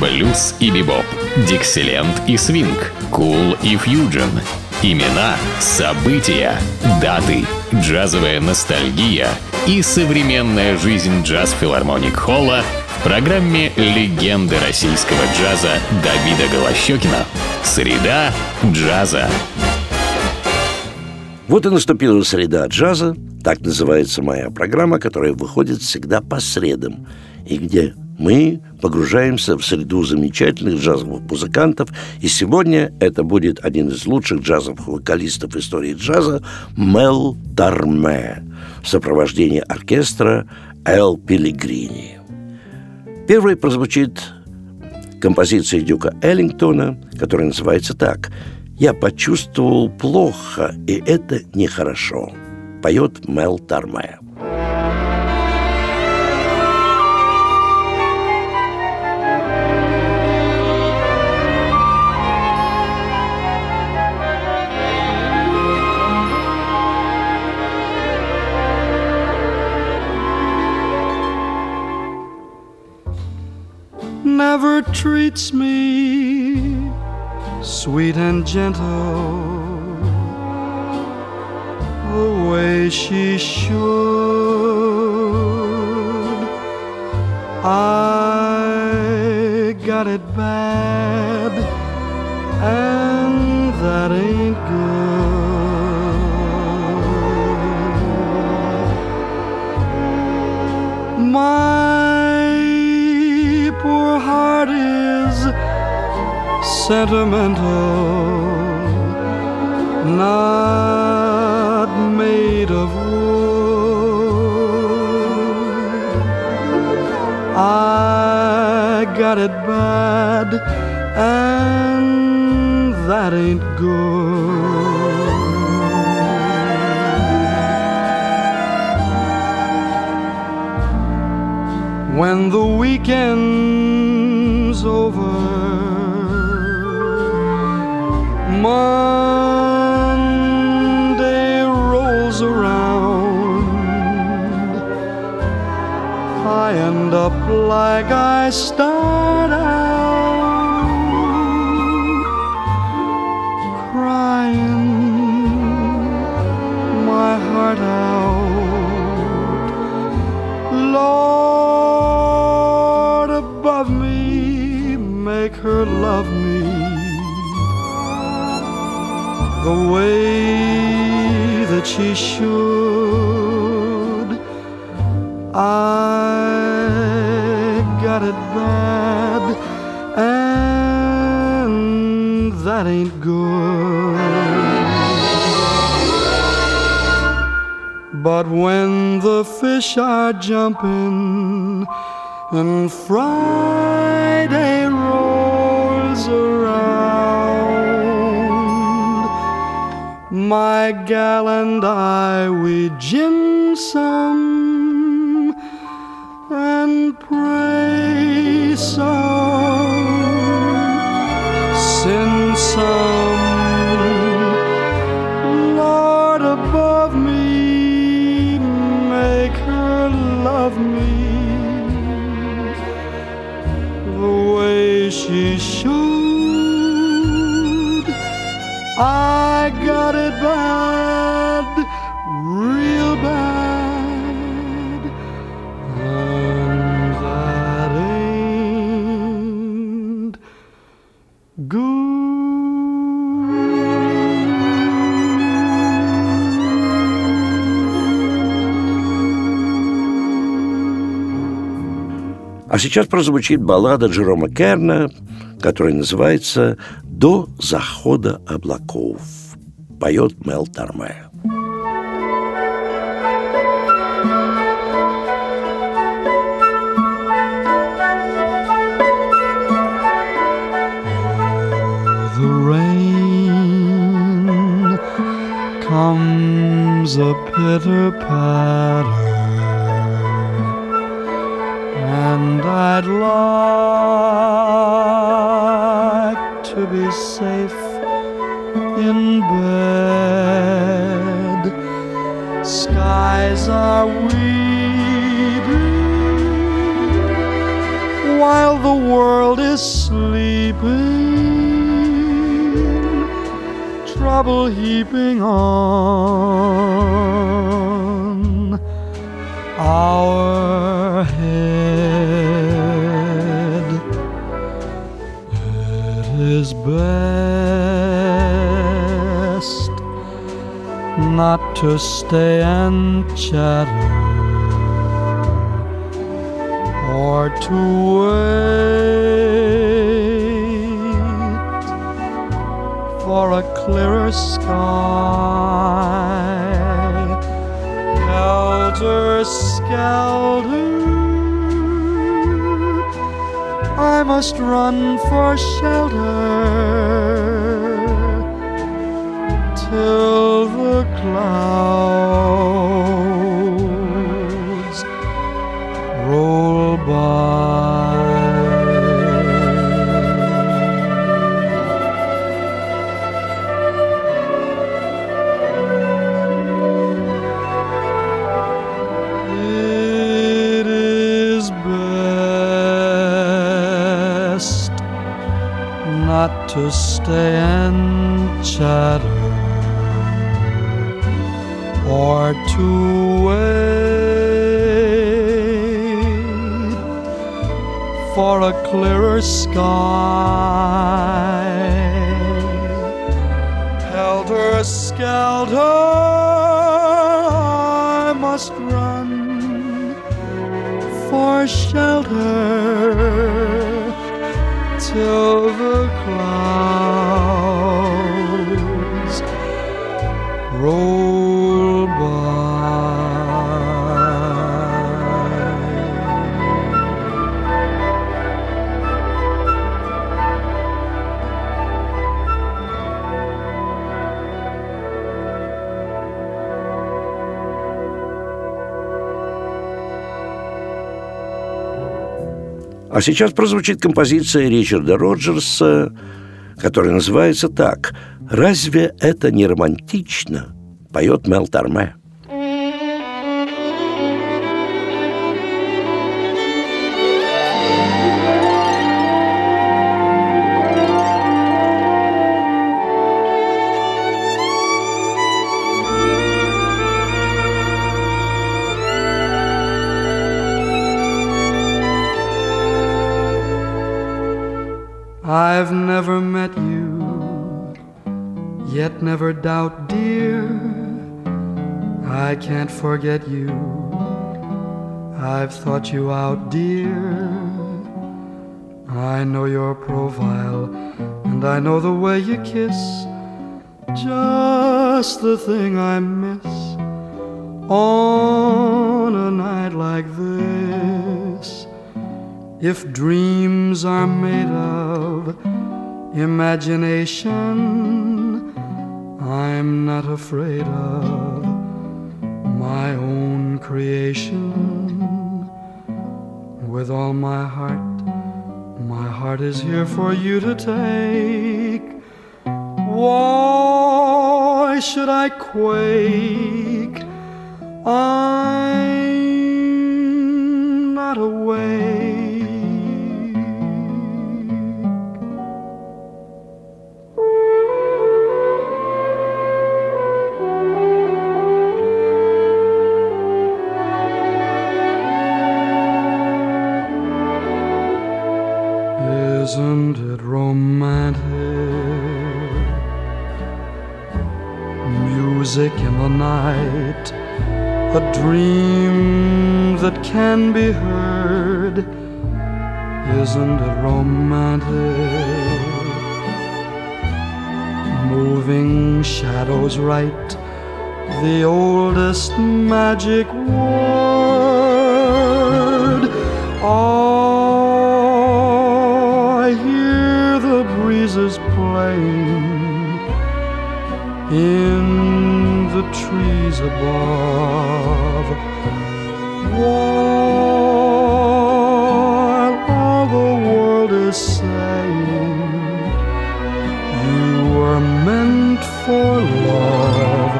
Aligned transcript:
блюз 0.00 0.54
и 0.60 0.70
бибоп, 0.70 1.04
дикселент 1.48 2.22
и 2.26 2.36
свинг, 2.36 2.92
кул 3.10 3.56
и 3.62 3.76
фьюджен. 3.76 4.30
Имена, 4.82 5.36
события, 5.58 6.54
даты, 7.00 7.44
джазовая 7.74 8.40
ностальгия 8.40 9.28
и 9.66 9.80
современная 9.82 10.76
жизнь 10.76 11.22
джаз-филармоник 11.22 12.14
Холла 12.14 12.62
в 12.98 13.02
программе 13.02 13.72
«Легенды 13.76 14.56
российского 14.66 15.22
джаза» 15.38 15.78
Давида 16.04 16.52
Голощекина. 16.52 17.24
Среда 17.64 18.32
джаза. 18.64 19.28
Вот 21.48 21.64
и 21.64 21.70
наступила 21.70 22.22
среда 22.22 22.66
джаза, 22.66 23.16
так 23.42 23.60
называется 23.60 24.20
моя 24.20 24.50
программа, 24.50 24.98
которая 24.98 25.32
выходит 25.32 25.80
всегда 25.80 26.20
по 26.20 26.40
средам, 26.40 27.06
и 27.46 27.56
где 27.56 27.94
мы 28.18 28.60
погружаемся 28.80 29.56
в 29.56 29.64
среду 29.64 30.02
замечательных 30.04 30.80
джазовых 30.80 31.22
музыкантов, 31.30 31.90
и 32.20 32.28
сегодня 32.28 32.92
это 33.00 33.22
будет 33.22 33.64
один 33.64 33.88
из 33.88 34.06
лучших 34.06 34.40
джазовых 34.40 34.86
вокалистов 34.86 35.56
истории 35.56 35.94
джаза 35.94 36.42
Мел 36.76 37.36
Тарме 37.56 38.42
в 38.82 38.88
сопровождении 38.88 39.60
оркестра 39.60 40.48
Эл 40.84 41.16
Пилигрини. 41.16 42.18
Первой 43.26 43.56
прозвучит 43.56 44.20
композиция 45.20 45.80
Дюка 45.80 46.14
Эллингтона, 46.22 46.98
которая 47.18 47.48
называется 47.48 47.94
так– 47.94 48.30
я 48.78 48.92
почувствовал 48.92 49.88
плохо, 49.88 50.74
и 50.86 51.02
это 51.06 51.40
нехорошо. 51.54 52.30
Поет 52.82 53.26
Мел 53.26 53.58
Тарме. 53.58 54.18
Never 74.24 74.82
treats 74.82 75.52
me 75.52 76.90
sweet 77.62 78.16
and 78.16 78.46
gentle, 78.46 79.96
the 82.12 82.50
way 82.50 82.88
she 82.88 83.36
should. 83.38 83.76
I 87.64 87.95
sentimental, 106.86 107.64
not 110.04 111.88
made 112.12 112.70
of 112.70 112.94
wood. 112.94 113.26
I 117.56 119.04
got 119.18 119.38
it 119.38 119.54
bad, 119.66 120.54
and 121.16 122.94
that 123.08 123.32
ain't 123.34 123.64
good. 123.76 124.06
When 132.16 132.50
the 132.50 132.64
weekend's 132.64 133.85
Monday 140.16 141.62
rolls 141.62 142.42
around, 142.42 143.68
I 146.64 146.74
end 146.74 147.14
up 147.14 147.36
like 147.48 148.10
I 148.10 148.50
start 148.50 149.50
are 190.26 190.32
jumping 190.32 191.86
and 192.50 192.90
Friday 192.90 194.86
rolls 194.86 196.26
around, 196.26 197.26
my 200.32 200.90
gal 201.06 201.48
and 201.48 201.84
I 201.84 202.50
we 202.50 202.90
gin 202.98 203.76
I 228.98 229.70
got 229.84 230.14
it 230.14 230.32
bad, 230.40 231.66
real 232.46 233.16
bad, 233.16 235.02
and 236.00 237.14
that 237.20 237.92
ain't 237.92 238.26
А 252.68 252.78
сейчас 252.78 253.06
прозвучит 253.06 253.62
баллада 253.62 254.06
Джерома 254.06 254.48
Керна, 254.48 255.10
которая 255.60 255.92
называется 255.94 256.78
«До 257.16 257.48
захода 257.58 258.42
облаков». 258.46 259.22
Поет 259.98 260.44
Мел 260.44 260.66
Тарме. 260.66 261.14
The 272.36 272.48
rain 272.68 273.38
comes 275.88 277.16
a 277.16 277.32
pitter 277.46 278.12
patter, 278.12 279.24
and 281.96 282.60
I'd 282.62 283.06
like 283.06 284.45
the 298.86 298.94
world 298.94 299.58
is 299.58 299.80
sleeping, 299.80 300.84
trouble 304.14 304.66
heaping 304.66 305.42
on 305.42 305.56
our 309.76 311.24
head. 311.24 311.56
It 316.12 316.28
is 316.58 316.68
best 316.72 316.94
not 321.40 321.60
to 321.80 321.98
stay 321.98 322.62
and 322.62 323.24
chatter 323.36 324.06
or 327.16 327.50
to 327.66 327.78
wait. 328.20 328.65
Clearer 334.26 334.32
sky. 334.32 334.76
Helter 338.26 339.44
skelter, 339.44 340.96
I 343.98 344.22
must 344.24 344.58
run 344.58 345.18
for 345.28 345.56
shelter 345.56 346.16
till 349.76 350.68
the 350.68 351.04
clouds 351.20 352.15
stay 377.26 377.56
and 377.56 378.64
chatter 378.64 379.38
or 382.08 382.54
to 382.72 382.88
wait 383.46 383.86
for 388.32 388.54
a 388.70 388.72
clearer 388.88 389.40
sky. 389.42 389.72
Helter 394.12 394.84
skelter, 394.84 395.96
I 398.28 398.34
must 398.38 398.72
run 398.94 400.14
for 401.28 401.66
shelter 401.66 403.16
till 405.00 405.65
А 433.16 433.22
сейчас 433.22 433.52
прозвучит 433.52 434.02
композиция 434.02 434.68
Ричарда 434.68 435.16
Роджерса, 435.16 436.12
которая 436.76 437.14
называется 437.14 437.70
так 437.70 438.12
«Разве 438.50 439.14
это 439.18 439.50
не 439.50 439.66
романтично?» 439.66 440.76
поет 441.14 441.46
Мел 441.46 441.66
Торме. 441.66 442.15
I've 465.48 465.92
never 465.92 466.40
met 466.40 466.76
you, 466.76 467.94
yet 468.88 469.22
never 469.22 469.52
doubt, 469.52 470.08
dear. 470.08 470.66
I 472.26 472.56
can't 472.56 472.90
forget 472.90 473.46
you. 473.46 473.70
I've 475.38 475.72
thought 475.72 476.12
you 476.12 476.32
out, 476.32 476.70
dear. 476.72 477.14
I 479.08 479.44
know 479.44 479.66
your 479.66 479.94
profile, 479.94 480.86
and 481.44 481.64
I 481.64 481.78
know 481.78 482.00
the 482.00 482.12
way 482.12 482.40
you 482.40 482.56
kiss. 482.62 482.98
Just 484.16 485.42
the 485.42 485.56
thing 485.56 485.96
I 485.96 486.18
miss 486.18 486.66
on 487.88 489.36
a 489.36 489.50
night 489.52 489.92
like 489.92 490.26
this. 490.36 491.15
If 492.80 493.10
dreams 493.10 494.04
are 494.04 494.26
made 494.26 494.68
of 494.68 495.56
imagination, 496.36 497.56
I'm 499.40 500.04
not 500.04 500.26
afraid 500.26 500.82
of 500.82 501.64
my 502.78 503.12
own 503.12 503.78
creation. 503.78 505.70
With 506.86 507.08
all 507.08 507.32
my 507.32 507.64
heart, 507.66 508.26
my 509.00 509.26
heart 509.26 509.62
is 509.62 509.80
here 509.80 510.04
for 510.04 510.34
you 510.34 510.60
to 510.60 510.74
take. 510.74 512.02
Why 513.08 515.00
should 515.00 515.30
I 515.30 515.48
quake? 515.48 517.22
I'm 518.04 518.44
not 521.14 521.38
awake. 521.38 522.35
Isn't 539.76 540.16
it 540.32 540.40
romantic? 540.40 541.42
Music 545.28 545.92
in 545.98 546.14
the 546.16 546.28
night, 546.28 547.30
a 548.16 548.20
dream 548.40 549.98
that 549.98 550.24
can 550.24 550.72
be 550.72 550.92
heard. 550.92 551.98
Isn't 553.42 553.78
it 553.88 553.96
romantic? 554.02 554.88
Moving 558.30 559.22
shadows 559.22 559.98
right, 559.98 560.50
the 561.42 561.64
oldest 561.64 562.56
magic 562.58 563.46
word. 563.52 563.76
Oh, 566.82 567.15
breezes 572.14 572.46
in 574.52 575.88
the 575.94 576.02
trees 576.12 576.78
above. 576.80 578.46
While 579.78 580.36
all 582.88 583.26
the 583.26 583.52
world 583.68 584.12
is 584.12 584.36
saying 584.36 585.58
you 587.26 587.50
were 587.76 588.00
meant 588.00 588.84
for 589.04 589.32
love, 589.70 590.54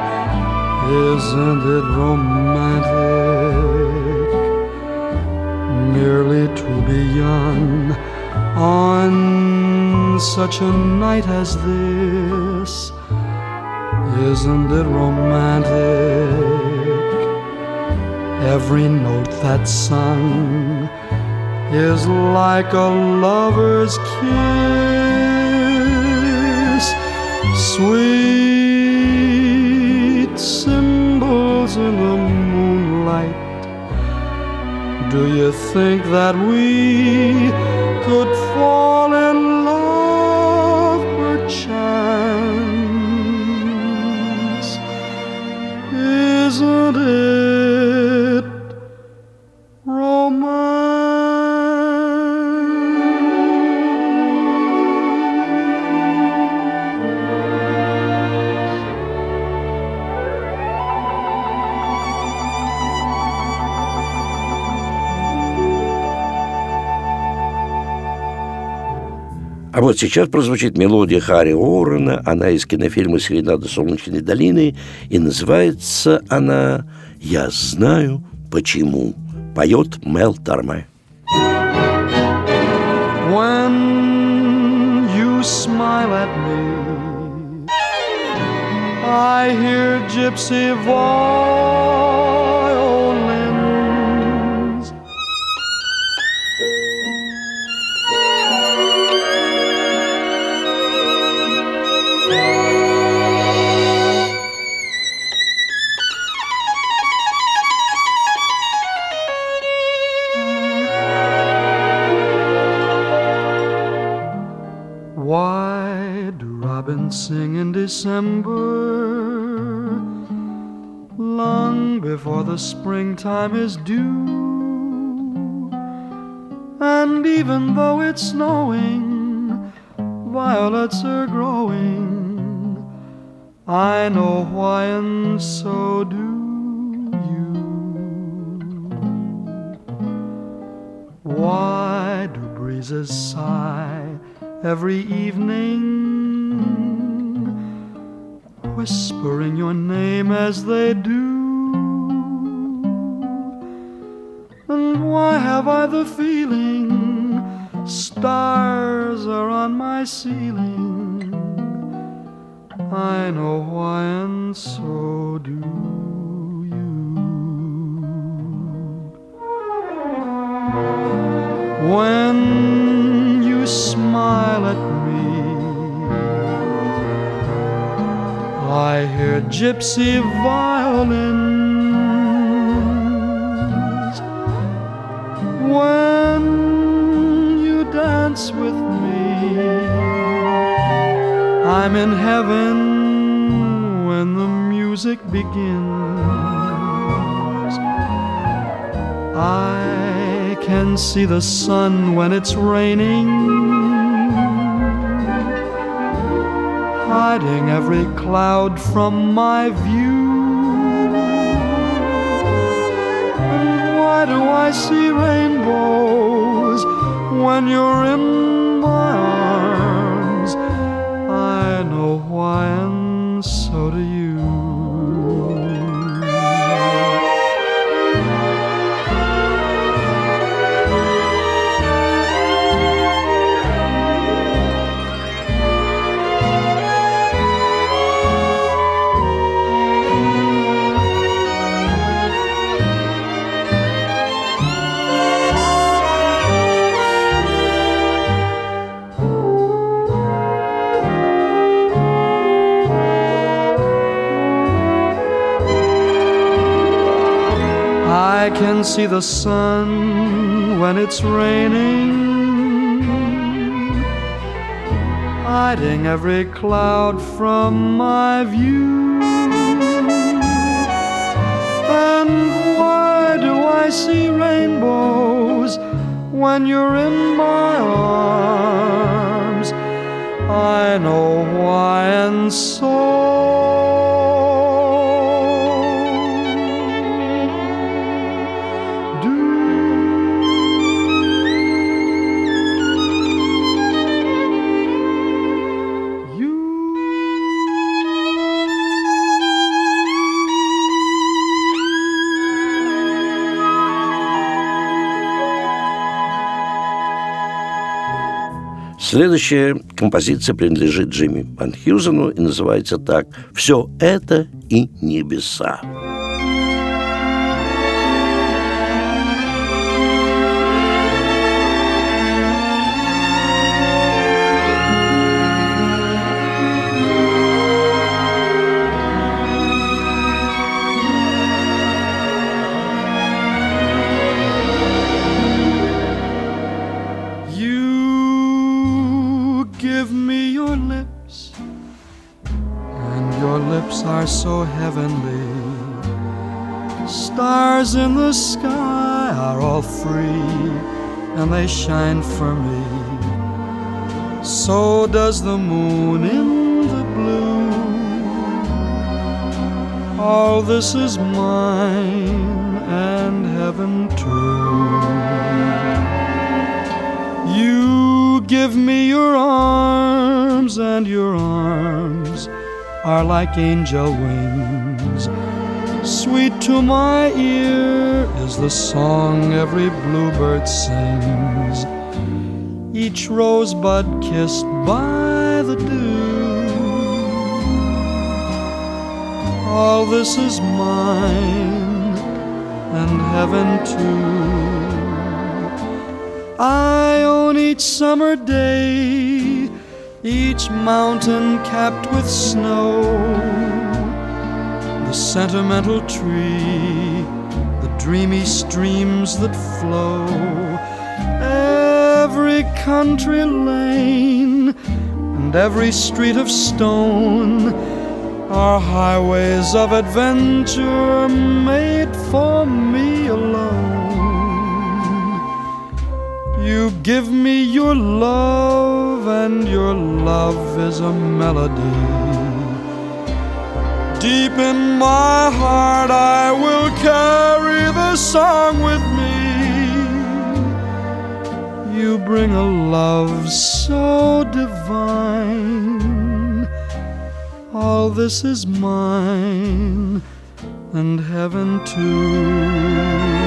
isn't 1.15 1.63
it 1.77 1.85
romantic? 2.01 2.97
Merely 5.93 6.45
to 6.61 6.69
be 6.87 6.99
young 7.23 7.95
on 8.55 9.66
such 10.19 10.61
a 10.61 10.71
night 10.71 11.27
as 11.27 11.55
this 11.57 12.91
Isn't 14.31 14.71
it 14.71 14.85
romantic? 14.85 15.67
Every 18.55 18.87
note 18.87 19.29
that's 19.43 19.71
sung 19.71 20.89
is 21.71 22.07
like 22.07 22.73
a 22.73 22.89
lover's 23.25 23.97
kiss. 23.97 24.37
Sweet 27.75 28.37
symbols 30.39 31.75
in 31.77 31.95
the 31.97 32.17
moonlight. 32.17 33.35
Do 35.11 35.21
you 35.35 35.51
think 35.51 36.03
that 36.05 36.35
we 36.35 37.51
could 38.05 38.31
fall 38.53 39.13
in 39.13 39.26
вот 69.97 70.01
сейчас 70.01 70.29
прозвучит 70.29 70.77
мелодия 70.77 71.19
Харри 71.19 71.53
Оуэна, 71.53 72.21
она 72.23 72.49
из 72.49 72.67
кинофильма 72.67 73.19
«Серенада 73.19 73.67
солнечной 73.67 74.21
долины», 74.21 74.75
и 75.09 75.17
называется 75.17 76.21
она 76.29 76.85
«Я 77.19 77.49
знаю, 77.49 78.23
почему». 78.51 79.15
Поет 79.55 80.05
Мел 80.05 80.35
Тарме. 80.35 80.85
When 83.33 85.09
you 85.17 85.41
smile 85.41 86.13
at 86.13 86.29
me, 86.45 87.67
I 89.03 89.49
hear 89.49 89.99
gypsy 90.09 90.75
violins. 90.85 92.36
December? 117.97 119.97
Long 121.17 121.99
before 121.99 122.43
the 122.43 122.57
springtime 122.57 123.55
is 123.55 123.75
due. 123.77 125.71
And 126.79 127.25
even 127.25 127.73
though 127.73 128.01
it's 128.01 128.21
snowing, 128.21 129.73
violets 129.97 131.03
are 131.03 131.25
growing. 131.25 132.85
I 133.67 134.09
know 134.09 134.45
why, 134.45 134.83
and 134.83 135.41
so 135.41 136.03
do 136.03 136.17
you. 137.25 137.53
Why 141.23 142.29
do 142.31 142.41
breezes 142.41 143.09
sigh 143.09 144.19
every 144.63 144.99
evening, 145.25 145.86
whispering 149.27 149.57
your 149.57 149.73
name 149.73 150.31
as 150.31 150.63
they 150.65 150.93
do? 150.93 151.73
And 154.69 155.11
why 155.11 155.37
have 155.37 155.67
I 155.67 155.85
the 155.85 156.05
feeling 156.05 156.87
stars 157.85 159.27
are 159.27 159.49
on 159.49 159.73
my 159.73 160.05
ceiling? 160.05 161.33
I 162.91 163.31
know 163.31 163.59
why, 163.69 164.03
and 164.03 164.55
so 164.55 165.39
do 165.43 165.59
you. 166.71 166.87
When 171.93 172.26
I 178.77 179.07
hear 179.07 179.41
gypsy 179.41 180.21
violins. 180.43 181.97
When 185.63 186.43
you 187.65 187.85
dance 187.91 188.51
with 188.51 188.75
me, 188.75 189.69
I'm 191.65 191.95
in 191.95 192.11
heaven 192.11 194.05
when 194.05 194.35
the 194.35 194.47
music 194.47 195.19
begins. 195.31 196.19
I 199.35 200.55
can 200.61 200.97
see 200.97 201.25
the 201.25 201.41
sun 201.41 202.13
when 202.13 202.31
it's 202.31 202.53
raining, 202.53 203.27
hiding 207.27 207.69
every 207.69 208.05
cloud 208.15 208.79
from 208.79 209.33
my 209.33 209.69
view. 209.85 211.13
And 213.53 213.99
why 213.99 214.19
do 214.33 214.39
I 214.65 214.71
see 214.71 215.09
rainbows 215.09 216.81
when 217.43 217.67
you're 217.67 218.05
in 218.13 218.56
can 258.77 258.83
see 258.83 259.07
the 259.07 259.21
sun 259.21 260.79
when 260.79 260.99
it's 260.99 261.23
raining, 261.23 262.21
hiding 265.41 266.05
every 266.05 266.45
cloud 266.45 267.19
from 267.19 267.97
my 267.97 268.43
view. 268.43 269.19
And 271.89 272.77
why 272.77 273.37
do 273.41 273.53
I 273.65 273.89
see 273.89 274.29
rainbows 274.29 275.79
when 276.31 276.67
you're 276.67 276.97
in 276.97 277.35
my 277.35 277.77
arms? 277.77 279.71
I 280.51 280.99
know 280.99 281.45
why, 281.59 282.03
and 282.27 282.53
so 282.53 283.07
Следующая 309.17 309.81
композиция 309.95 310.53
принадлежит 310.53 311.09
Джимми 311.09 311.43
Ван 311.57 311.73
Хьюзену 311.73 312.29
и 312.29 312.39
называется 312.39 312.99
так 312.99 313.25
«Все 313.51 313.89
это 313.99 314.45
и 314.69 314.91
небеса». 315.01 315.81
So 344.27 344.63
heavenly. 344.63 345.47
Stars 347.07 347.95
in 347.95 348.15
the 348.15 348.33
sky 348.33 349.33
are 349.35 349.59
all 349.61 349.81
free, 349.81 350.71
and 351.37 351.51
they 351.51 351.67
shine 351.67 352.21
for 352.21 352.53
me. 352.55 352.83
So 354.43 355.07
does 355.07 355.41
the 355.41 355.57
moon 355.57 356.23
in 356.23 356.87
the 356.87 357.03
blue. 357.15 357.71
All 360.21 360.61
this 360.61 360.93
is 360.93 361.17
mine 361.17 362.77
and 363.07 363.45
heaven 363.45 364.07
too. 364.15 365.46
Give 368.47 368.77
me 368.77 369.09
your 369.09 369.35
arms 369.35 370.77
and 370.77 371.05
your 371.05 371.35
arms 371.35 372.47
are 373.03 373.23
like 373.23 373.57
angel 373.57 374.11
wings. 374.13 375.29
Sweet 376.03 376.59
to 376.61 376.81
my 376.81 377.33
ear 377.33 378.23
is 378.45 378.55
the 378.55 378.69
song 378.69 379.51
every 379.51 379.89
bluebird 379.89 380.65
sings. 380.67 381.85
Each 382.95 383.29
rosebud 383.29 384.23
kissed 384.23 384.65
by 384.85 385.61
the 385.63 385.75
dew. 385.75 386.27
All 389.67 390.05
this 390.05 390.37
is 390.37 390.61
mine 390.61 392.17
and 392.95 393.21
heaven 393.33 393.85
too. 393.85 394.66
I 396.59 397.21
own 397.21 397.55
each 397.55 397.81
summer 397.81 398.35
day 398.35 399.69
each 400.23 400.71
mountain 400.71 401.57
capped 401.63 402.11
with 402.11 402.27
snow, 402.27 403.03
the 405.05 405.13
sentimental 405.13 406.01
tree, 406.01 407.21
the 407.81 407.95
dreamy 407.99 408.43
streams 408.43 409.37
that 409.37 409.55
flow, 409.79 410.25
every 411.39 412.63
country 412.83 413.43
lane 413.43 414.69
and 414.69 415.55
every 415.55 415.91
street 415.91 416.37
of 416.37 416.49
stone 416.49 417.71
are 418.49 418.79
highways 418.79 419.75
of 419.75 419.91
adventure 419.91 421.29
made 421.29 422.13
for 422.31 422.65
me 422.65 423.16
You 426.67 426.91
give 427.01 427.31
me 427.31 427.63
your 427.63 427.95
love, 427.95 429.25
and 429.25 429.65
your 429.69 429.93
love 429.93 430.77
is 430.77 430.99
a 430.99 431.13
melody. 431.13 431.97
Deep 434.19 434.51
in 434.51 434.99
my 434.99 435.49
heart, 435.61 436.11
I 436.11 436.51
will 436.51 436.89
carry 436.97 437.85
the 438.01 438.17
song 438.17 438.81
with 438.89 439.01
me. 439.19 439.35
You 441.97 442.17
bring 442.17 442.51
a 442.51 442.67
love 442.97 443.49
so 443.49 444.43
divine. 444.51 446.01
All 447.73 448.09
this 448.09 448.43
is 448.43 448.67
mine, 448.67 450.21
and 450.91 451.21
heaven 451.21 451.79
too. 451.85 453.46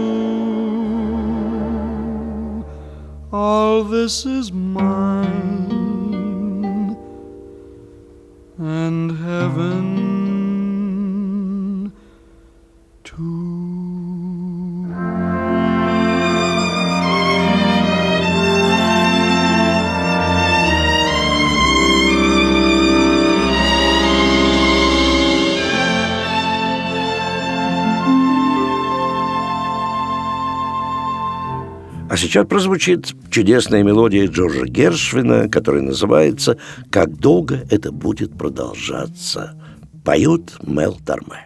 All 3.33 3.85
this 3.85 4.25
is 4.25 4.51
mine. 4.51 5.20
Сейчас 32.31 32.47
прозвучит 32.47 33.13
чудесная 33.29 33.83
мелодия 33.83 34.25
Джорджа 34.25 34.65
Гершвина, 34.65 35.49
которая 35.49 35.81
называется 35.81 36.57
«Как 36.89 37.17
долго 37.17 37.65
это 37.69 37.91
будет 37.91 38.37
продолжаться». 38.37 39.61
Поют 40.05 40.53
Мел 40.65 40.97
Торме. 41.05 41.45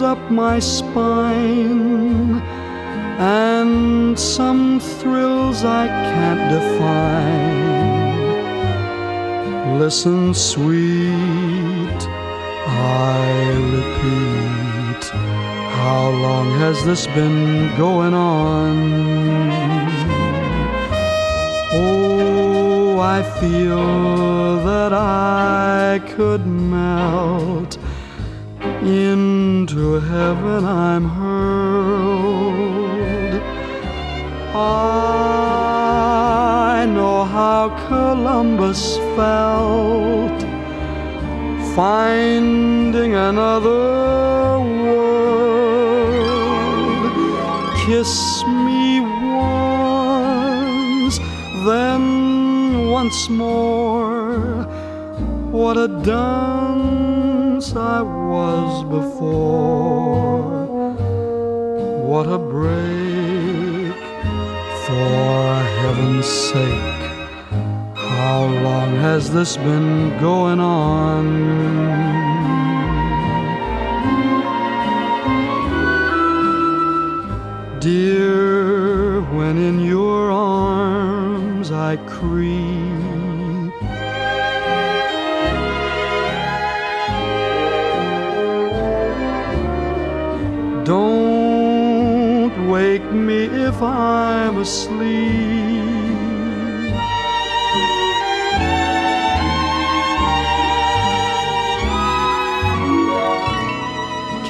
up 0.00 0.30
my 0.30 0.58
spine 0.58 2.40
and 3.18 4.18
some 4.18 4.80
thrills 4.80 5.64
I 5.64 5.86
can't 5.86 6.50
define. 6.50 7.72
Listen, 9.78 10.32
sweet, 10.34 12.00
I 12.66 13.20
repeat, 13.76 15.04
how 15.80 16.10
long 16.10 16.50
has 16.58 16.84
this 16.84 17.06
been 17.08 17.76
going 17.76 18.14
on? 18.14 18.74
Oh, 21.74 23.00
I 23.00 23.22
feel 23.40 24.64
that 24.64 24.92
I 24.92 26.00
could 26.14 26.46
melt 26.46 27.78
into 28.86 30.00
heaven 30.00 30.64
I'm 30.64 31.08
hurled. 31.08 32.52
I 34.54 35.54
know 36.86 37.24
how 37.24 37.68
Columbus 37.86 38.98
felt 39.16 40.42
finding 41.76 43.14
another 43.14 44.58
world. 44.58 45.12
Kiss 47.86 48.42
me 48.46 49.00
once, 49.40 51.18
then 51.66 52.02
once 52.90 53.28
more. 53.30 54.66
What 55.50 55.76
a 55.76 55.88
I 57.70 58.02
was 58.02 58.82
before. 58.82 60.50
What 62.10 62.26
a 62.26 62.36
break, 62.36 63.94
for 64.84 65.62
heaven's 65.78 66.26
sake. 66.26 67.02
How 67.94 68.46
long 68.68 68.96
has 68.96 69.30
this 69.32 69.56
been 69.56 70.18
going 70.18 70.58
on? 70.58 71.24
Dear, 77.78 79.20
when 79.36 79.56
in 79.56 79.78
your 79.80 80.32
arms 80.32 81.70
I 81.70 81.96
creep, 82.08 82.71
don't 90.92 92.54
wake 92.68 93.08
me 93.28 93.40
if 93.68 93.76
I'm 93.80 94.54
asleep. 94.58 95.00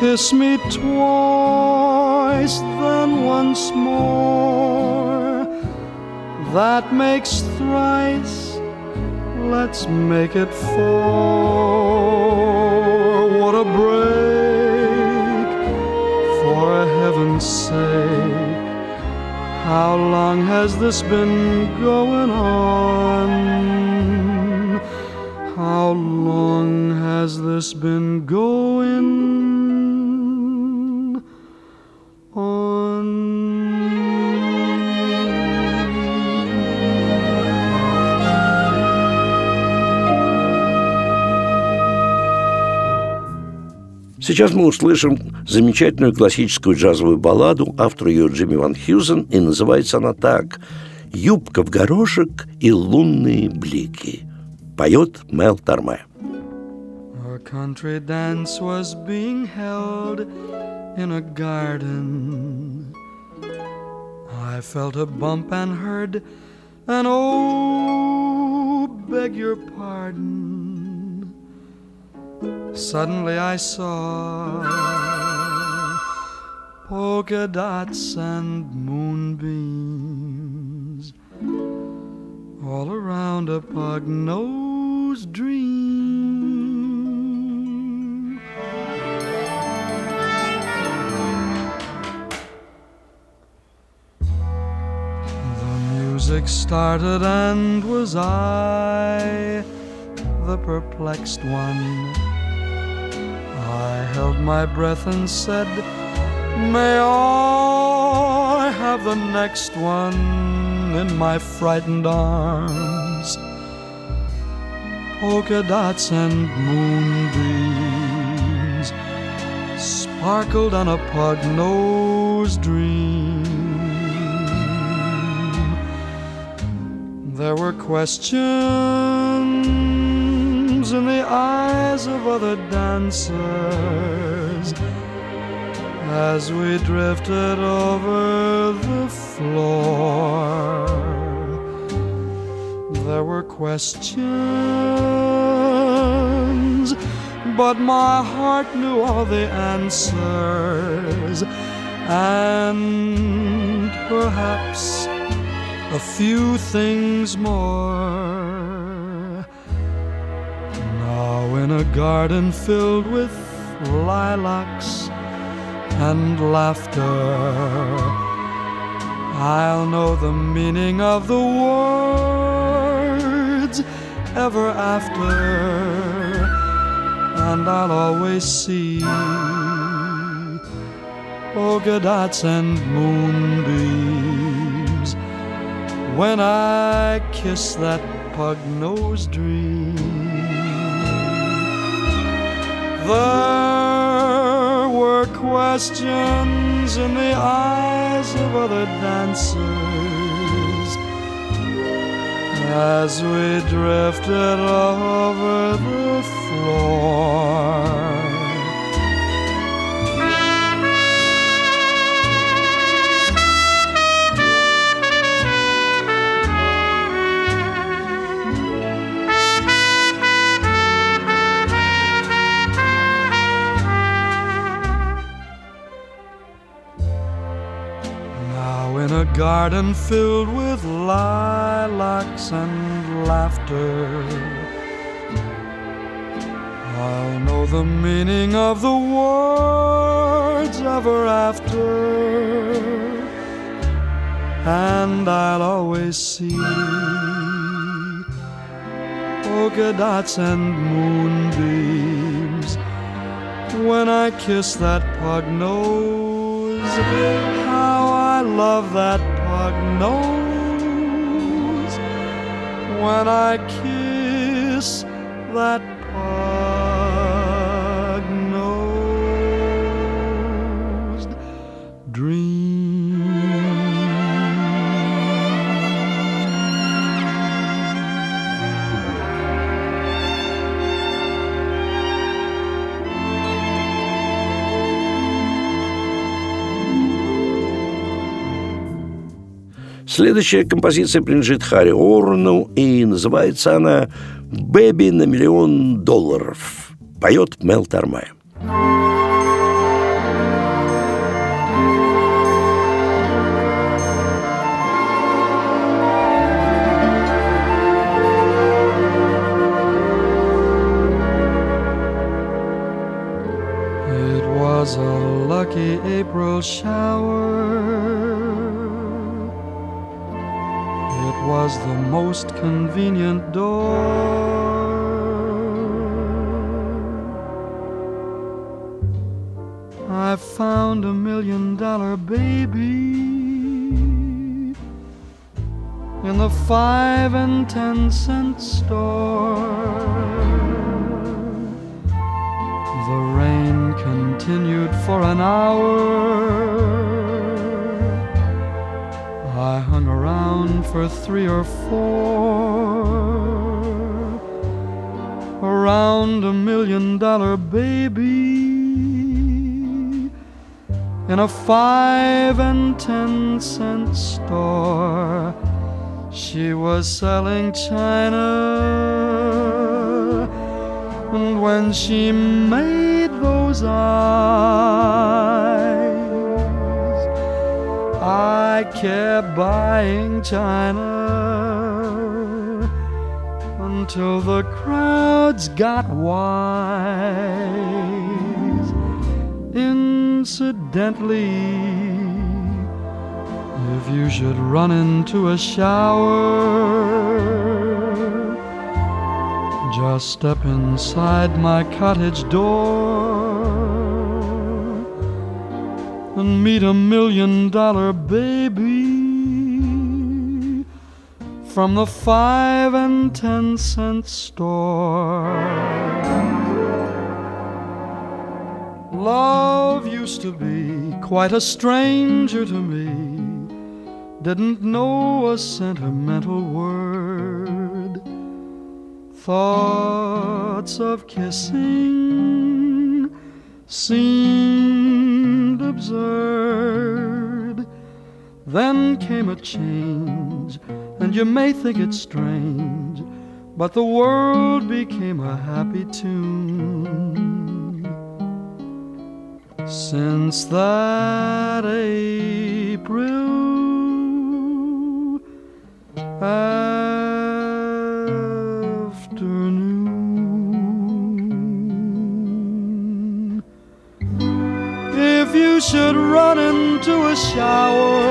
Kiss 0.00 0.32
me 0.32 0.52
twice, 0.80 2.56
then 2.82 3.08
once 3.36 3.62
more. 3.70 5.46
That 6.58 6.84
makes 6.92 7.32
thrice. 7.56 8.38
Let's 9.54 9.86
make 9.86 10.34
it 10.34 10.52
four. 10.72 11.82
What 13.38 13.54
a 13.54 13.66
break, 13.78 14.61
heaven's 17.12 17.44
sake. 17.44 18.56
How 19.64 19.96
long 19.96 20.46
has 20.46 20.78
this 20.78 21.02
been 21.02 21.66
going 21.80 22.30
on? 22.30 23.28
How 25.56 25.90
long 25.92 26.98
has 26.98 27.40
this 27.40 27.74
been 27.74 28.24
going 28.24 28.61
Сейчас 44.32 44.54
мы 44.54 44.64
услышим 44.64 45.18
замечательную 45.46 46.14
классическую 46.14 46.74
джазовую 46.74 47.18
балладу, 47.18 47.74
автор 47.76 48.08
ее 48.08 48.28
Джимми 48.28 48.56
Ван 48.56 48.74
Хьюзен, 48.74 49.26
и 49.30 49.38
называется 49.38 49.98
она 49.98 50.14
так 50.14 50.58
«Юбка 51.12 51.62
в 51.62 51.68
горошек 51.68 52.48
и 52.58 52.72
лунные 52.72 53.50
блики». 53.50 54.22
Поет 54.74 55.20
Мел 55.30 55.58
Тарме. 55.58 56.06
A 57.26 57.38
country 57.40 58.00
dance 58.00 58.58
was 58.58 58.94
being 59.06 59.44
held 59.44 60.20
in 60.96 61.12
a 61.12 61.20
garden. 61.20 62.94
I 64.32 64.62
felt 64.62 64.96
a 64.96 65.04
bump 65.04 65.52
and 65.52 65.76
heard 65.76 66.22
an 66.86 67.04
oh, 67.06 68.88
beg 69.10 69.36
your 69.36 69.56
pardon. 69.76 70.81
Suddenly 72.74 73.38
I 73.38 73.56
saw 73.56 74.62
polka 76.88 77.46
dots 77.48 78.16
and 78.16 78.70
moonbeams 78.74 79.92
all 82.64 82.90
around 82.92 83.48
a 83.48 83.60
pug 83.60 84.06
nosed 84.06 85.32
dream. 85.32 85.92
The 94.20 95.78
music 95.94 96.48
started, 96.48 97.22
and 97.22 97.84
was 97.84 98.16
I 98.16 99.64
the 100.46 100.58
perplexed 100.58 101.44
one? 101.44 102.12
I 103.56 104.08
held 104.14 104.38
my 104.38 104.66
breath 104.66 105.06
and 105.06 105.28
said, 105.28 105.68
May 106.72 106.98
I 106.98 108.70
have 108.78 109.04
the 109.04 109.14
next 109.14 109.76
one 109.76 110.94
in 110.94 111.16
my 111.16 111.38
frightened 111.38 112.06
arms? 112.06 113.38
Polka 115.20 115.62
dots 115.62 116.10
and 116.10 116.48
moonbeams 116.66 117.72
sparkled 119.80 120.74
on 120.74 120.88
a 120.88 120.98
pug 121.12 121.38
nosed 121.56 122.60
dream. 122.60 123.31
There 127.42 127.56
were 127.56 127.72
questions 127.72 128.38
in 130.92 131.04
the 131.06 131.24
eyes 131.28 132.06
of 132.06 132.28
other 132.28 132.54
dancers 132.70 133.32
as 136.06 136.52
we 136.52 136.78
drifted 136.78 137.58
over 137.58 138.74
the 138.74 139.08
floor. 139.08 140.86
There 143.06 143.24
were 143.24 143.42
questions, 143.42 144.22
but 147.56 147.80
my 147.80 148.22
heart 148.22 148.72
knew 148.76 149.00
all 149.00 149.24
the 149.24 149.50
answers, 149.50 151.42
and 152.08 153.90
perhaps 154.08 155.08
a 155.94 155.98
few 155.98 156.56
things 156.56 157.36
more. 157.36 157.92
Now, 161.04 161.54
in 161.56 161.70
a 161.70 161.84
garden 161.94 162.50
filled 162.50 163.06
with 163.06 163.30
lilacs 163.90 165.10
and 166.08 166.50
laughter, 166.50 167.02
I'll 169.36 169.86
know 169.86 170.16
the 170.16 170.32
meaning 170.32 171.02
of 171.02 171.28
the 171.28 171.44
words 171.66 173.82
ever 174.34 174.70
after, 174.70 175.36
and 177.50 177.68
I'll 177.68 177.92
always 177.92 178.44
see 178.44 179.00
polka 181.52 182.00
dots 182.00 182.44
and 182.44 182.80
moonbeams 182.94 184.41
when 186.16 186.40
I 186.40 187.20
kiss 187.32 187.74
that 187.76 188.00
pug 188.34 188.58
nosed 188.66 189.30
dream. 189.30 189.96
There 193.06 194.88
were 194.88 195.26
questions 195.34 196.96
in 196.96 197.14
the 197.14 197.34
eyes 197.34 198.34
of 198.34 198.54
other 198.54 198.84
dancers 198.84 199.62
as 202.74 203.22
we 203.22 203.60
drifted 203.68 204.58
over 204.60 205.76
the 205.76 206.22
floor. 206.22 208.31
Garden 229.24 229.94
filled 229.94 230.48
with 230.48 230.84
lilacs 230.84 232.52
and 232.52 233.26
laughter. 233.26 234.24
I'll 236.96 237.40
know 237.40 237.66
the 237.66 237.84
meaning 237.84 238.54
of 238.54 238.80
the 238.80 238.96
words 239.18 240.80
ever 240.80 241.26
after, 241.26 242.72
and 244.64 245.28
I'll 245.28 245.62
always 245.62 246.16
see 246.16 246.56
polka 249.42 249.92
dots 249.92 250.38
and 250.38 250.62
moonbeams 250.92 252.76
when 253.88 254.08
I 254.08 254.30
kiss 254.38 254.76
that 254.76 255.02
pug 255.18 255.48
nose. 255.48 257.71
Love 258.42 258.92
that 258.92 259.20
pug 259.38 259.74
nose 260.00 260.22
when 263.00 263.28
I 263.28 263.56
kiss 263.68 265.04
that 265.54 265.91
Следующая 290.14 290.64
композиция 290.64 291.22
принадлежит 291.22 291.62
Харри 291.62 291.92
Орну, 291.92 292.68
и 292.76 293.06
называется 293.06 293.76
она 293.76 294.10
«Бэби 294.42 295.08
на 295.08 295.22
миллион 295.22 296.04
долларов». 296.04 296.92
Поет 297.18 297.64
Мел 297.64 297.86
Тармай. 297.86 298.26
It 314.10 314.44
was 314.60 314.94
a 314.98 315.46
lucky 315.48 315.98
April 316.04 316.60
shower. 316.60 316.91
In 336.32 336.38
the 336.38 336.48
five 336.48 337.34
and 337.34 337.68
ten 337.68 338.10
cent 338.10 338.58
store. 338.58 339.66
The 343.10 343.20
rain 343.38 343.92
continued 343.98 344.94
for 345.04 345.20
an 345.20 345.42
hour. 345.42 345.92
I 349.72 349.78
hung 349.80 350.06
around 350.08 350.86
for 350.86 351.06
three 351.06 351.46
or 351.46 351.64
four. 351.64 353.02
Around 355.62 356.44
a 356.44 356.52
million 356.54 357.18
dollar 357.18 357.58
baby 357.58 358.22
in 361.28 361.38
a 361.38 361.48
five 361.48 362.58
and 362.58 362.98
ten 362.98 363.60
cent 363.60 364.16
store. 364.16 365.54
She 366.34 366.72
was 366.72 367.06
selling 367.06 367.74
china, 367.74 368.38
and 371.30 371.60
when 371.60 371.92
she 371.92 372.32
made 372.32 373.30
those 373.42 373.82
eyes, 373.82 373.92
I 378.22 378.84
kept 378.94 379.54
buying 379.54 380.42
china 380.42 381.02
until 383.78 384.40
the 384.40 384.62
crowds 384.62 385.68
got 385.68 386.08
wise. 386.08 386.32
Incidentally, 389.74 391.91
if 394.02 394.12
you 394.12 394.28
should 394.28 394.56
run 394.56 394.90
into 394.90 395.50
a 395.50 395.58
shower, 395.58 397.38
just 399.94 400.30
step 400.30 400.64
inside 400.64 401.56
my 401.60 401.84
cottage 401.98 402.48
door 402.48 403.62
and 406.36 406.64
meet 406.64 406.82
a 406.82 406.92
million 406.92 407.70
dollar 407.70 408.12
baby 408.12 409.12
from 411.66 411.94
the 411.94 412.06
five 412.06 412.94
and 412.94 413.32
ten 413.36 413.76
cent 413.78 414.26
store. 414.26 415.52
Love 419.12 420.08
used 420.08 420.42
to 420.42 420.52
be 420.52 421.14
quite 421.20 421.52
a 421.52 421.60
stranger 421.60 422.64
to 422.64 422.72
me, 422.72 423.31
didn't 424.42 424.82
know 424.82 425.50
a 425.50 425.58
sentimental 425.58 426.62
word. 426.62 428.20
Thoughts 429.34 430.98
of 430.98 431.28
kissing 431.28 433.30
seemed 433.86 435.80
absurd. 435.80 437.86
Then 438.66 439.16
came 439.18 439.48
a 439.48 439.54
change, 439.54 440.80
and 441.20 441.36
you 441.36 441.44
may 441.44 441.72
think 441.72 441.98
it 441.98 442.12
strange, 442.12 443.22
but 443.76 443.92
the 443.92 444.04
world 444.04 444.88
became 444.88 445.38
a 445.38 445.56
happy 445.56 446.04
tune. 446.06 448.02
Since 449.86 450.64
that 450.66 451.84
April 451.86 453.71
afternoon, 456.42 457.22
if 465.14 465.54
you 465.54 465.80
should 465.80 466.16
run 466.16 466.58
into 466.58 467.28
a 467.28 467.36
shower, 467.36 468.22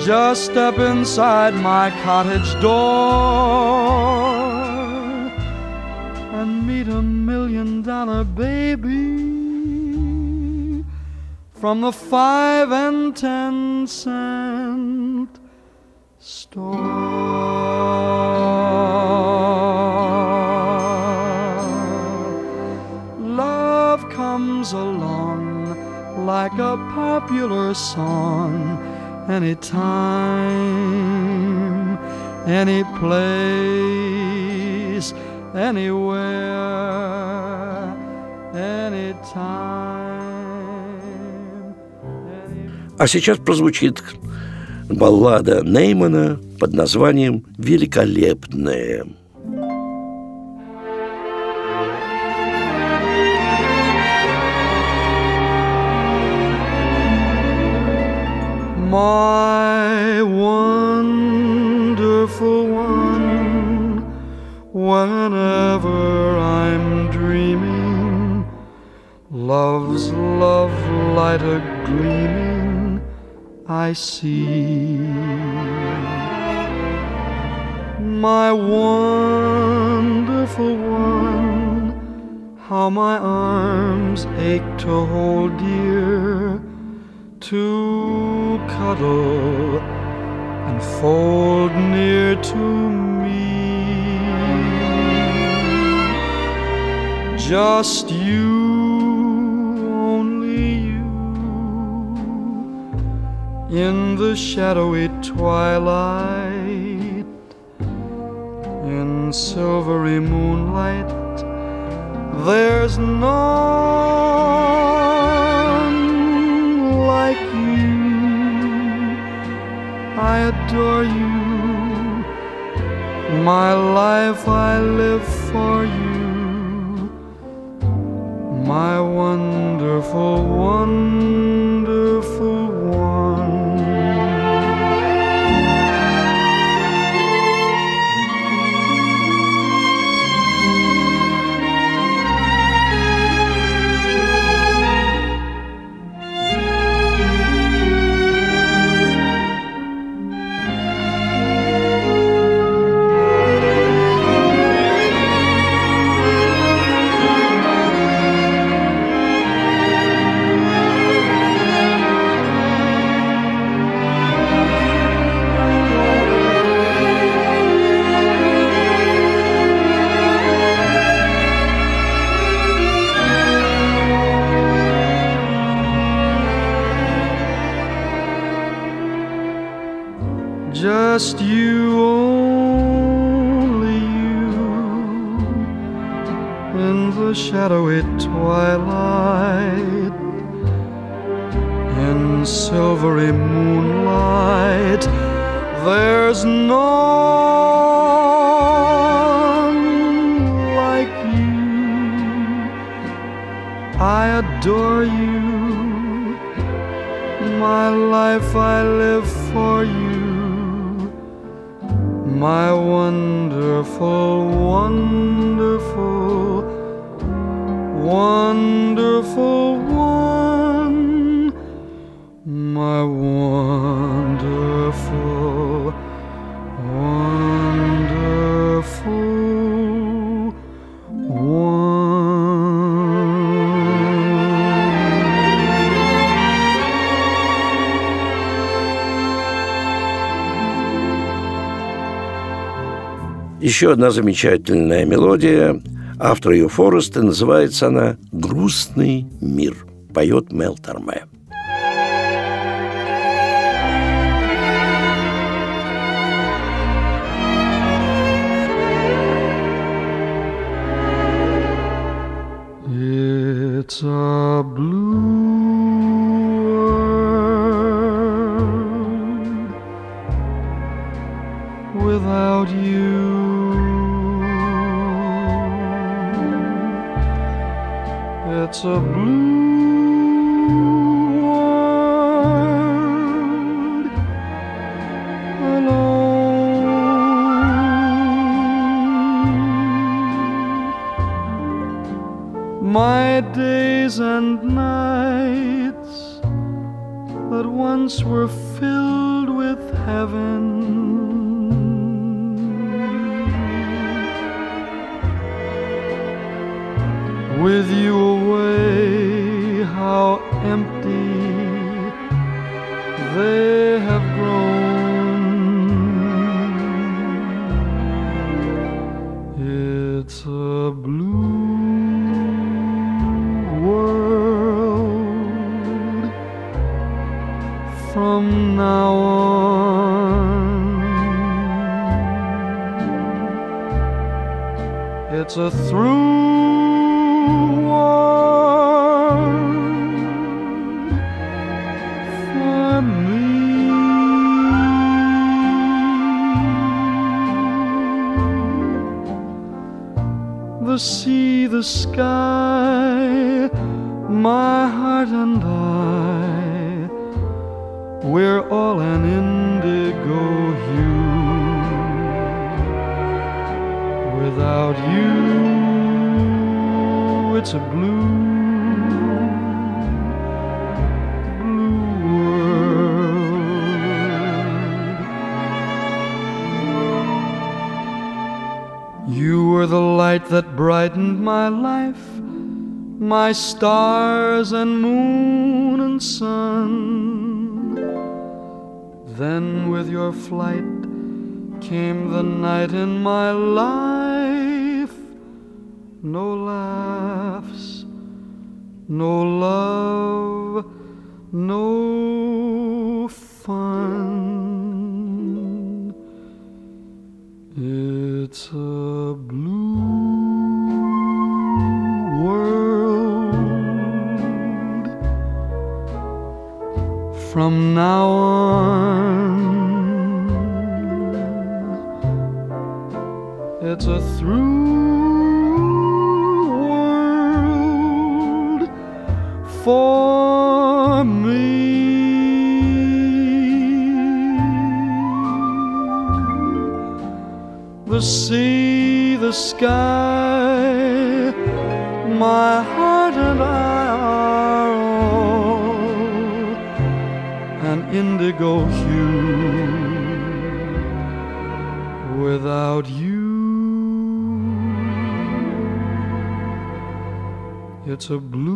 just 0.00 0.46
step 0.46 0.78
inside 0.78 1.54
my 1.54 1.90
cottage 2.02 2.58
door 2.62 3.90
and 6.38 6.66
meet 6.66 6.88
a 6.88 7.02
million 7.02 7.82
dollar 7.82 8.24
baby 8.24 9.19
from 11.60 11.82
the 11.82 11.92
five 11.92 12.72
and 12.72 13.14
ten 13.14 13.86
cent 13.86 15.38
store. 16.18 16.74
Love 23.18 24.08
comes 24.08 24.72
along 24.72 25.76
like 26.24 26.54
a 26.54 26.78
popular 26.94 27.74
song 27.74 28.78
anytime, 29.28 29.68
any 32.46 32.84
place, 32.98 33.92
anywhere, 35.54 36.24
anytime. 38.54 39.69
А 43.00 43.06
сейчас 43.08 43.38
прозвучит 43.38 44.04
баллада 44.90 45.62
Неймана 45.64 46.38
под 46.58 46.74
названием 46.74 47.46
«Великолепная». 47.56 49.06
my 58.90 60.20
wonderful 60.20 61.38
one. 62.66 64.02
Whenever 64.74 66.36
I'm 66.36 67.08
dreaming, 67.10 68.44
love's 69.30 70.10
love 70.12 70.72
light 71.14 71.40
a 71.40 71.60
gleaming, 71.86 72.69
I 73.70 73.92
see. 73.92 74.98
My 78.00 78.50
wonderful 78.50 79.56
one, 80.76 82.58
how 82.66 82.90
my 82.90 83.16
arms 83.16 84.26
ache 84.38 84.76
to 84.78 85.06
hold 85.06 85.56
dear 85.58 86.60
to 87.38 88.58
cuddle 88.66 89.78
and 89.78 90.82
fold 90.82 91.72
near 91.76 92.34
to 92.34 92.56
me. 92.56 94.18
Just 97.38 98.10
you, 98.10 98.89
in 103.70 104.16
the 104.16 104.34
shadowy 104.34 105.08
twilight, 105.22 107.24
in 107.78 109.32
silvery 109.32 110.18
moonlight. 110.18 111.06
There's 112.44 112.98
none 112.98 113.20
like 117.06 117.38
you. 117.38 119.14
I 120.18 120.50
adore 120.50 121.04
you. 121.04 121.28
My 123.44 123.72
life 123.72 124.48
I 124.48 124.80
live 124.80 125.22
for 125.52 125.84
you. 125.84 127.08
My 128.66 129.00
wonderful, 129.00 130.44
wonderful 130.44 132.69
Just 181.12 181.40
you, 181.40 182.00
only 182.04 183.98
you, 184.20 184.46
in 186.86 186.98
the 187.18 187.34
shadowy 187.34 188.02
twilight, 188.26 190.14
in 192.06 192.46
silvery 192.46 193.32
moonlight. 193.32 195.02
There's 195.84 196.44
none 196.44 196.78
like 200.82 201.14
you. 201.34 201.60
I 203.98 204.22
adore 204.40 205.02
you. 205.02 205.40
My 207.58 207.88
life 207.88 208.54
I 208.54 208.84
live 208.84 209.28
for 209.52 209.84
you. 209.84 209.99
My 212.40 212.72
wonderful, 212.72 214.48
wonderful, 214.72 216.62
wonderful 218.02 219.76
one. 219.76 221.52
My 222.46 223.02
wonderful, 223.04 224.29
Еще 243.60 243.92
одна 243.92 244.10
замечательная 244.10 245.04
мелодия. 245.04 245.82
Автор 246.18 246.52
ее 246.52 246.68
Форест, 246.68 247.18
и 247.18 247.20
называется 247.20 247.88
она 247.88 248.16
«Грустный 248.32 249.26
мир». 249.42 249.86
Поет 250.14 250.50
Мел 250.50 250.76
Торме. 250.76 251.26
It's 335.50 335.56
a 335.56 335.68
through 335.68 336.49
my 381.54 381.68
life, 381.90 382.26
my 383.36 383.50
stars 383.68 384.68
and 384.80 384.90
moon 385.06 385.96
and 386.06 386.18
sun. 386.22 386.90
Then 389.40 389.64
with 389.92 390.08
your 390.18 390.32
flight 390.46 390.92
came 391.88 392.20
the 392.36 392.44
night 392.68 392.92
in 393.04 393.12
my 393.32 393.48
life. 393.82 395.16
No 396.36 396.46
laughs, 396.72 397.86
no 399.24 399.34
love, 399.66 400.74
no 401.52 401.86
fun. 403.64 404.20
It's 407.76 408.64
a 408.68 409.34
blue 409.52 410.09
from 417.52 417.94
now 417.94 418.28
on. 418.28 419.80
It's 423.82 424.06
a 424.06 424.20
through 424.38 425.10
world 427.48 428.82
for 429.82 431.24
me. 431.24 431.80
The 438.06 438.20
sea, 438.20 439.36
the 439.36 439.52
sky, 439.52 439.90
my 442.38 442.82
heart 442.82 442.99
indigo 448.20 448.72
hue 448.98 449.30
without 452.44 453.06
you. 453.08 453.48
It's 458.06 458.28
a 458.28 458.38
blue, 458.38 458.69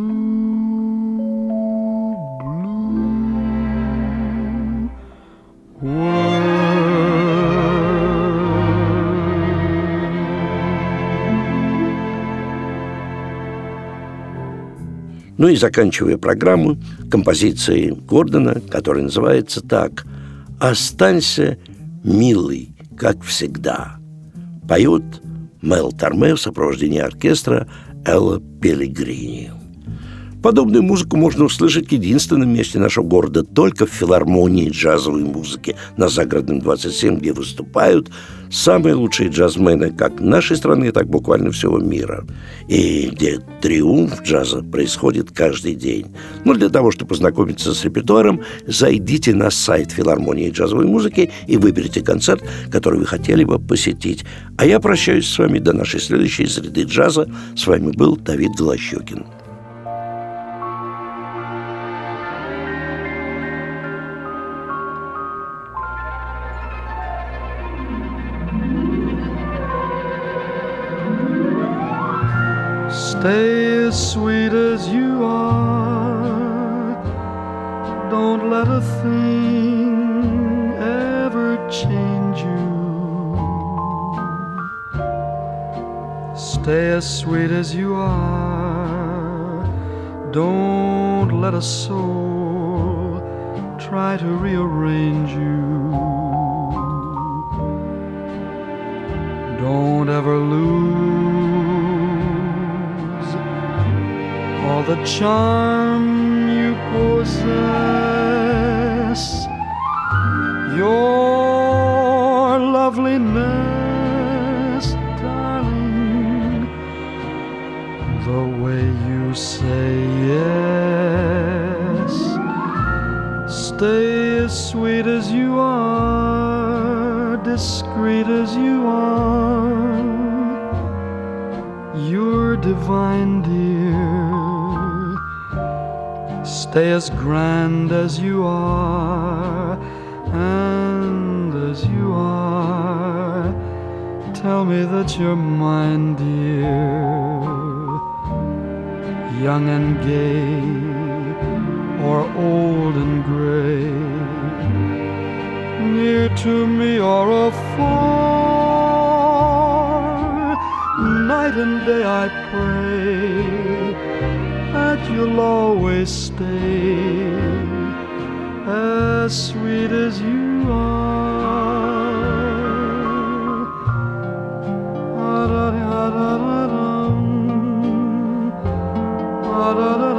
Ну 15.44 15.50
и 15.50 15.56
заканчивая 15.56 16.16
программу 16.16 16.78
композицией 17.10 17.90
Гордона, 17.90 18.62
которая 18.70 19.04
называется 19.04 19.60
так 19.60 20.06
«Останься, 20.58 21.58
милый, 22.02 22.74
как 22.96 23.22
всегда». 23.22 23.96
Поет 24.66 25.04
Мел 25.60 25.92
Торме 25.92 26.34
в 26.34 26.40
сопровождении 26.40 26.98
оркестра 26.98 27.68
Элла 28.06 28.40
Пелигрини. 28.62 29.50
Подобную 30.44 30.82
музыку 30.82 31.16
можно 31.16 31.46
услышать 31.46 31.88
в 31.88 31.92
единственном 31.92 32.52
месте 32.52 32.78
нашего 32.78 33.02
города 33.02 33.42
только 33.42 33.86
в 33.86 33.90
филармонии 33.90 34.68
джазовой 34.68 35.22
музыки 35.22 35.74
на 35.96 36.10
Загородном 36.10 36.60
27, 36.60 37.16
где 37.16 37.32
выступают 37.32 38.10
самые 38.50 38.94
лучшие 38.94 39.30
джазмены 39.30 39.90
как 39.90 40.20
нашей 40.20 40.58
страны, 40.58 40.92
так 40.92 41.06
буквально 41.06 41.50
всего 41.50 41.78
мира. 41.78 42.26
И 42.68 43.08
где 43.10 43.40
триумф 43.62 44.20
джаза 44.22 44.62
происходит 44.62 45.30
каждый 45.30 45.76
день. 45.76 46.14
Но 46.44 46.52
для 46.52 46.68
того, 46.68 46.90
чтобы 46.90 47.08
познакомиться 47.08 47.72
с 47.72 47.82
репертуаром, 47.82 48.42
зайдите 48.66 49.34
на 49.34 49.50
сайт 49.50 49.92
филармонии 49.92 50.50
джазовой 50.50 50.84
музыки 50.84 51.30
и 51.46 51.56
выберите 51.56 52.02
концерт, 52.02 52.44
который 52.70 52.98
вы 52.98 53.06
хотели 53.06 53.44
бы 53.44 53.58
посетить. 53.58 54.26
А 54.58 54.66
я 54.66 54.78
прощаюсь 54.78 55.26
с 55.26 55.38
вами 55.38 55.58
до 55.58 55.72
нашей 55.72 56.00
следующей 56.00 56.44
среды 56.44 56.82
джаза. 56.82 57.30
С 57.56 57.66
вами 57.66 57.92
был 57.92 58.18
Давид 58.18 58.50
Голощекин. 58.58 59.24
Stay 73.24 73.86
as 73.86 74.12
sweet 74.12 74.52
as 74.52 74.86
you 74.86 75.24
are. 75.24 76.92
Don't 78.10 78.50
let 78.50 78.68
a 78.68 78.82
thing 79.00 80.74
ever 80.74 81.56
change 81.70 82.40
you. 82.40 82.68
Stay 86.36 86.90
as 86.90 87.06
sweet 87.20 87.50
as 87.50 87.74
you 87.74 87.94
are. 87.94 89.64
Don't 90.30 91.40
let 91.40 91.54
a 91.54 91.62
soul 91.62 93.22
try 93.78 94.18
to 94.18 94.26
rearrange 94.26 95.30
you. 95.30 95.90
Don't 99.62 100.10
ever 100.10 100.36
lose 100.36 101.43
all 104.74 104.82
the 104.82 105.00
charm 105.04 106.48
you 106.48 106.74
possess. 106.90 107.44
Your 110.76 112.58
loveliness, 112.58 113.73
Stay 136.74 136.90
as 136.90 137.08
grand 137.10 137.92
as 137.92 138.18
you 138.18 138.44
are, 138.44 139.78
and 140.32 141.54
as 141.70 141.86
you 141.86 142.12
are. 142.12 143.54
Tell 144.34 144.64
me 144.64 144.82
that 144.82 145.16
you're 145.16 145.36
mine, 145.36 146.16
dear. 146.16 146.72
Young 149.40 149.68
and 149.68 150.02
gay, 150.02 150.64
or 152.08 152.26
old 152.36 152.96
and 152.96 153.22
gray. 153.22 153.92
Near 155.94 156.28
to 156.38 156.66
me 156.66 156.98
or 156.98 157.30
afar, 157.46 157.76
night 161.28 161.54
and 161.54 161.86
day 161.86 162.04
I 162.04 162.28
pray 162.50 162.83
that 164.96 165.10
you'll 165.10 165.40
always 165.40 166.08
stay 166.08 166.94
as 168.66 169.48
sweet 169.48 169.90
as 169.90 170.20
you 170.20 170.70
are. 170.70 172.04
Ah-da-da-da-da-dum. 175.18 177.16
Ah-da-da-da-dum. 179.44 180.13